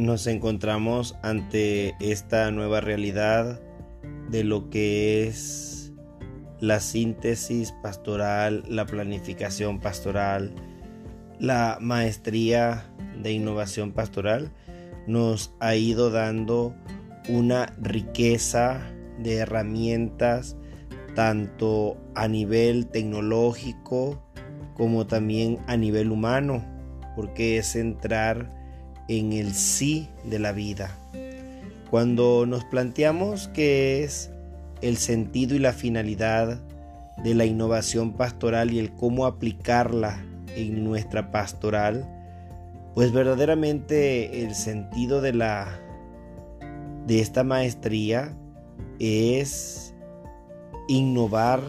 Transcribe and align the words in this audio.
nos 0.00 0.26
encontramos 0.26 1.16
ante 1.22 1.94
esta 2.00 2.50
nueva 2.50 2.80
realidad 2.80 3.60
de 4.30 4.44
lo 4.44 4.70
que 4.70 5.26
es 5.26 5.92
la 6.58 6.80
síntesis 6.80 7.72
pastoral, 7.82 8.64
la 8.66 8.86
planificación 8.86 9.78
pastoral, 9.78 10.54
la 11.38 11.78
maestría 11.80 12.90
de 13.22 13.32
innovación 13.32 13.92
pastoral, 13.92 14.50
nos 15.06 15.54
ha 15.60 15.74
ido 15.74 16.10
dando 16.10 16.74
una 17.28 17.66
riqueza 17.80 18.80
de 19.18 19.36
herramientas 19.36 20.56
tanto 21.14 21.98
a 22.14 22.26
nivel 22.28 22.86
tecnológico 22.86 24.22
como 24.74 25.06
también 25.06 25.58
a 25.66 25.76
nivel 25.76 26.10
humano, 26.10 26.64
porque 27.16 27.58
es 27.58 27.76
entrar 27.76 28.59
en 29.10 29.32
el 29.32 29.54
sí 29.54 30.08
de 30.24 30.38
la 30.38 30.52
vida. 30.52 30.96
Cuando 31.90 32.46
nos 32.46 32.64
planteamos 32.64 33.48
qué 33.48 34.04
es 34.04 34.30
el 34.82 34.96
sentido 34.98 35.56
y 35.56 35.58
la 35.58 35.72
finalidad 35.72 36.60
de 37.24 37.34
la 37.34 37.44
innovación 37.44 38.12
pastoral 38.12 38.72
y 38.72 38.78
el 38.78 38.92
cómo 38.92 39.26
aplicarla 39.26 40.24
en 40.54 40.84
nuestra 40.84 41.32
pastoral, 41.32 42.08
pues 42.94 43.12
verdaderamente 43.12 44.44
el 44.44 44.54
sentido 44.54 45.20
de 45.20 45.32
la 45.32 45.80
de 47.08 47.18
esta 47.20 47.42
maestría 47.42 48.32
es 49.00 49.92
innovar 50.86 51.60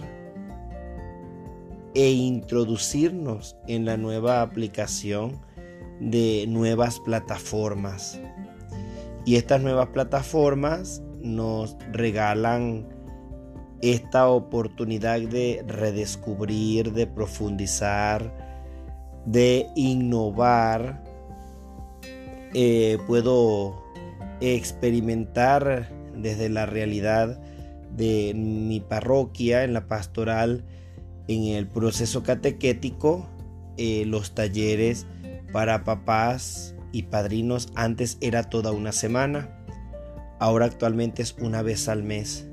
e 1.95 2.11
introducirnos 2.11 3.55
en 3.67 3.85
la 3.85 3.97
nueva 3.97 4.43
aplicación 4.43 5.39
de 6.01 6.45
nuevas 6.47 6.99
plataformas. 6.99 8.19
Y 9.23 9.35
estas 9.35 9.61
nuevas 9.61 9.89
plataformas 9.89 11.01
nos 11.21 11.77
regalan 11.91 12.87
esta 13.81 14.27
oportunidad 14.27 15.21
de 15.21 15.63
redescubrir, 15.67 16.91
de 16.91 17.05
profundizar, 17.05 18.35
de 19.25 19.67
innovar. 19.75 21.03
Eh, 22.55 22.97
puedo 23.05 23.83
experimentar 24.41 25.89
desde 26.15 26.49
la 26.49 26.65
realidad 26.65 27.39
de 27.95 28.33
mi 28.35 28.79
parroquia 28.79 29.63
en 29.63 29.73
la 29.73 29.87
pastoral, 29.87 30.63
en 31.27 31.43
el 31.43 31.67
proceso 31.67 32.23
catequético, 32.23 33.27
eh, 33.77 34.03
los 34.05 34.33
talleres 34.33 35.05
para 35.51 35.83
papás 35.83 36.75
y 36.91 37.03
padrinos 37.03 37.69
antes 37.75 38.17
era 38.21 38.43
toda 38.43 38.71
una 38.71 38.91
semana, 38.91 39.49
ahora 40.39 40.65
actualmente 40.65 41.21
es 41.21 41.35
una 41.39 41.61
vez 41.61 41.87
al 41.87 42.03
mes. 42.03 42.47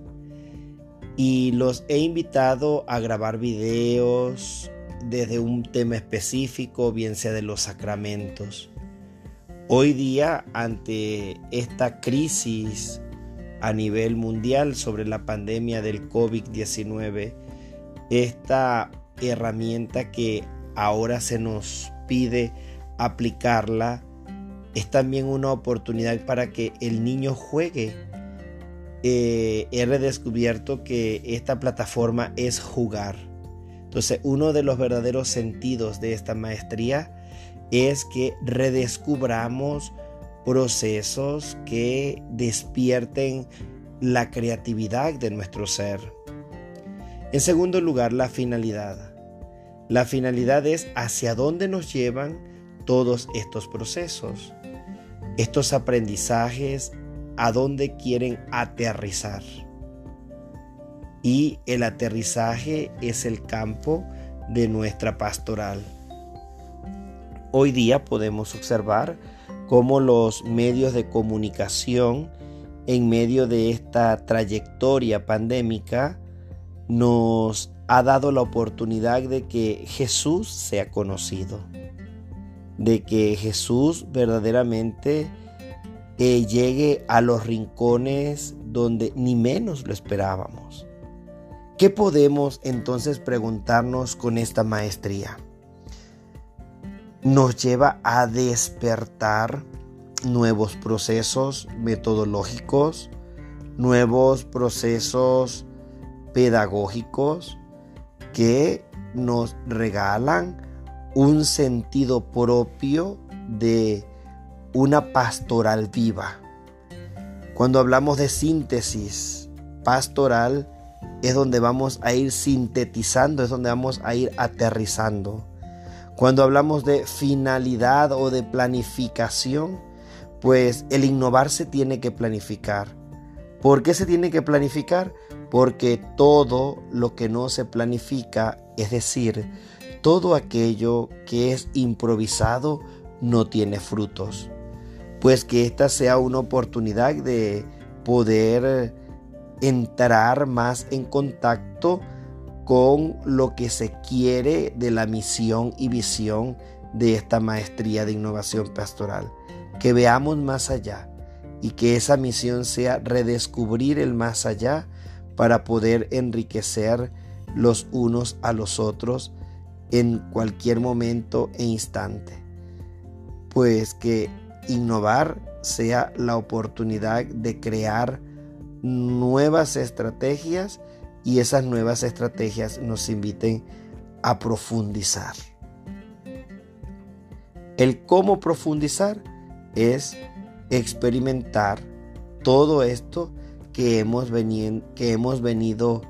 Y 1.16 1.52
los 1.52 1.84
he 1.88 1.98
invitado 1.98 2.84
a 2.88 3.00
grabar 3.00 3.38
videos 3.38 4.70
desde 5.04 5.38
un 5.38 5.62
tema 5.64 5.96
específico, 5.96 6.92
bien 6.92 7.16
sea 7.16 7.32
de 7.32 7.42
los 7.42 7.62
sacramentos. 7.62 8.70
Hoy 9.68 9.92
día, 9.92 10.44
ante 10.52 11.40
esta 11.50 12.00
crisis 12.00 13.00
a 13.60 13.72
nivel 13.72 14.16
mundial 14.16 14.76
sobre 14.76 15.04
la 15.04 15.26
pandemia 15.26 15.82
del 15.82 16.08
COVID-19, 16.08 17.34
esta 18.10 18.90
herramienta 19.20 20.10
que 20.10 20.44
ahora 20.74 21.20
se 21.20 21.38
nos 21.38 21.92
pide 22.06 22.52
aplicarla 22.98 24.04
es 24.74 24.90
también 24.90 25.26
una 25.26 25.50
oportunidad 25.50 26.24
para 26.26 26.50
que 26.50 26.72
el 26.80 27.02
niño 27.02 27.34
juegue. 27.34 27.96
Eh, 29.02 29.66
he 29.70 29.86
redescubierto 29.86 30.84
que 30.84 31.22
esta 31.24 31.58
plataforma 31.58 32.32
es 32.36 32.60
jugar. 32.60 33.16
Entonces, 33.84 34.20
uno 34.22 34.52
de 34.52 34.62
los 34.62 34.76
verdaderos 34.76 35.28
sentidos 35.28 36.00
de 36.00 36.12
esta 36.12 36.34
maestría 36.34 37.10
es 37.70 38.04
que 38.04 38.34
redescubramos 38.42 39.92
procesos 40.44 41.56
que 41.64 42.22
despierten 42.30 43.46
la 44.00 44.30
creatividad 44.30 45.14
de 45.14 45.30
nuestro 45.30 45.66
ser. 45.66 46.00
En 47.32 47.40
segundo 47.40 47.80
lugar, 47.80 48.12
la 48.12 48.28
finalidad. 48.28 49.14
La 49.88 50.04
finalidad 50.04 50.66
es 50.66 50.88
hacia 50.94 51.34
dónde 51.34 51.68
nos 51.68 51.92
llevan 51.92 52.57
todos 52.88 53.28
estos 53.34 53.68
procesos, 53.68 54.54
estos 55.36 55.74
aprendizajes, 55.74 56.90
a 57.36 57.52
dónde 57.52 57.94
quieren 57.98 58.40
aterrizar. 58.50 59.42
Y 61.22 61.58
el 61.66 61.82
aterrizaje 61.82 62.90
es 63.02 63.26
el 63.26 63.42
campo 63.42 64.06
de 64.48 64.68
nuestra 64.68 65.18
pastoral. 65.18 65.84
Hoy 67.52 67.72
día 67.72 68.06
podemos 68.06 68.54
observar 68.54 69.18
cómo 69.68 70.00
los 70.00 70.42
medios 70.44 70.94
de 70.94 71.10
comunicación 71.10 72.30
en 72.86 73.10
medio 73.10 73.46
de 73.46 73.68
esta 73.68 74.16
trayectoria 74.24 75.26
pandémica 75.26 76.18
nos 76.88 77.70
ha 77.86 78.02
dado 78.02 78.32
la 78.32 78.40
oportunidad 78.40 79.20
de 79.24 79.46
que 79.46 79.84
Jesús 79.86 80.48
sea 80.48 80.90
conocido 80.90 81.60
de 82.78 83.02
que 83.02 83.36
Jesús 83.36 84.06
verdaderamente 84.10 85.28
eh, 86.16 86.46
llegue 86.46 87.04
a 87.08 87.20
los 87.20 87.46
rincones 87.46 88.54
donde 88.64 89.12
ni 89.14 89.34
menos 89.34 89.86
lo 89.86 89.92
esperábamos. 89.92 90.86
¿Qué 91.76 91.90
podemos 91.90 92.60
entonces 92.64 93.20
preguntarnos 93.20 94.16
con 94.16 94.38
esta 94.38 94.64
maestría? 94.64 95.36
Nos 97.22 97.56
lleva 97.56 98.00
a 98.02 98.26
despertar 98.26 99.64
nuevos 100.24 100.76
procesos 100.76 101.68
metodológicos, 101.78 103.10
nuevos 103.76 104.44
procesos 104.44 105.66
pedagógicos 106.34 107.58
que 108.32 108.84
nos 109.14 109.56
regalan 109.66 110.67
un 111.18 111.44
sentido 111.44 112.20
propio 112.20 113.18
de 113.48 114.06
una 114.72 115.12
pastoral 115.12 115.88
viva. 115.88 116.38
Cuando 117.54 117.80
hablamos 117.80 118.18
de 118.18 118.28
síntesis 118.28 119.50
pastoral, 119.82 120.68
es 121.20 121.34
donde 121.34 121.58
vamos 121.58 121.98
a 122.04 122.14
ir 122.14 122.30
sintetizando, 122.30 123.42
es 123.42 123.50
donde 123.50 123.68
vamos 123.68 124.00
a 124.04 124.14
ir 124.14 124.30
aterrizando. 124.36 125.44
Cuando 126.14 126.44
hablamos 126.44 126.84
de 126.84 127.04
finalidad 127.04 128.12
o 128.12 128.30
de 128.30 128.44
planificación, 128.44 129.80
pues 130.40 130.84
el 130.88 131.04
innovar 131.04 131.50
se 131.50 131.66
tiene 131.66 131.98
que 131.98 132.12
planificar. 132.12 132.86
¿Por 133.60 133.82
qué 133.82 133.92
se 133.92 134.06
tiene 134.06 134.30
que 134.30 134.42
planificar? 134.42 135.12
Porque 135.50 136.00
todo 136.16 136.80
lo 136.92 137.16
que 137.16 137.28
no 137.28 137.48
se 137.48 137.64
planifica, 137.64 138.56
es 138.76 138.92
decir, 138.92 139.50
todo 140.08 140.34
aquello 140.34 141.10
que 141.26 141.52
es 141.52 141.68
improvisado 141.74 142.80
no 143.20 143.46
tiene 143.46 143.78
frutos. 143.78 144.48
Pues 145.20 145.44
que 145.44 145.66
esta 145.66 145.90
sea 145.90 146.16
una 146.16 146.38
oportunidad 146.38 147.14
de 147.14 147.66
poder 148.06 148.94
entrar 149.60 150.46
más 150.46 150.86
en 150.90 151.04
contacto 151.04 152.00
con 152.64 153.18
lo 153.26 153.54
que 153.54 153.68
se 153.68 153.92
quiere 154.00 154.72
de 154.78 154.90
la 154.90 155.04
misión 155.04 155.74
y 155.76 155.88
visión 155.90 156.56
de 156.94 157.12
esta 157.12 157.38
maestría 157.38 158.06
de 158.06 158.12
innovación 158.12 158.72
pastoral. 158.72 159.30
Que 159.78 159.92
veamos 159.92 160.38
más 160.38 160.70
allá 160.70 161.10
y 161.60 161.72
que 161.72 161.96
esa 161.96 162.16
misión 162.16 162.64
sea 162.64 162.98
redescubrir 162.98 163.98
el 163.98 164.14
más 164.14 164.46
allá 164.46 164.88
para 165.36 165.64
poder 165.64 166.08
enriquecer 166.12 167.12
los 167.54 167.86
unos 167.92 168.38
a 168.40 168.54
los 168.54 168.80
otros 168.80 169.34
en 169.90 170.18
cualquier 170.30 170.80
momento 170.80 171.50
e 171.54 171.64
instante. 171.64 172.32
Pues 173.50 173.94
que 173.94 174.30
innovar 174.68 175.40
sea 175.62 176.12
la 176.16 176.36
oportunidad 176.36 177.24
de 177.24 177.60
crear 177.60 178.20
nuevas 178.82 179.76
estrategias 179.76 180.80
y 181.24 181.40
esas 181.40 181.64
nuevas 181.64 182.02
estrategias 182.02 182.80
nos 182.80 183.08
inviten 183.08 183.64
a 184.22 184.38
profundizar. 184.38 185.34
El 187.76 188.04
cómo 188.06 188.40
profundizar 188.40 189.22
es 189.74 190.16
experimentar 190.70 191.80
todo 192.42 192.82
esto 192.82 193.30
que 193.72 194.00
hemos, 194.00 194.30
venido, 194.30 194.82
que 194.94 195.12
hemos 195.12 195.40
venido 195.40 196.02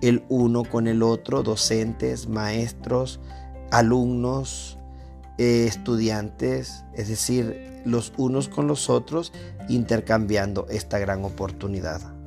el 0.00 0.24
uno 0.28 0.64
con 0.64 0.86
el 0.86 1.02
otro, 1.02 1.42
docentes, 1.42 2.28
maestros, 2.28 3.20
alumnos, 3.70 4.78
eh, 5.38 5.66
estudiantes, 5.66 6.84
es 6.94 7.08
decir, 7.08 7.82
los 7.84 8.12
unos 8.16 8.48
con 8.48 8.66
los 8.66 8.90
otros, 8.90 9.32
intercambiando 9.68 10.66
esta 10.68 10.98
gran 10.98 11.24
oportunidad. 11.24 12.17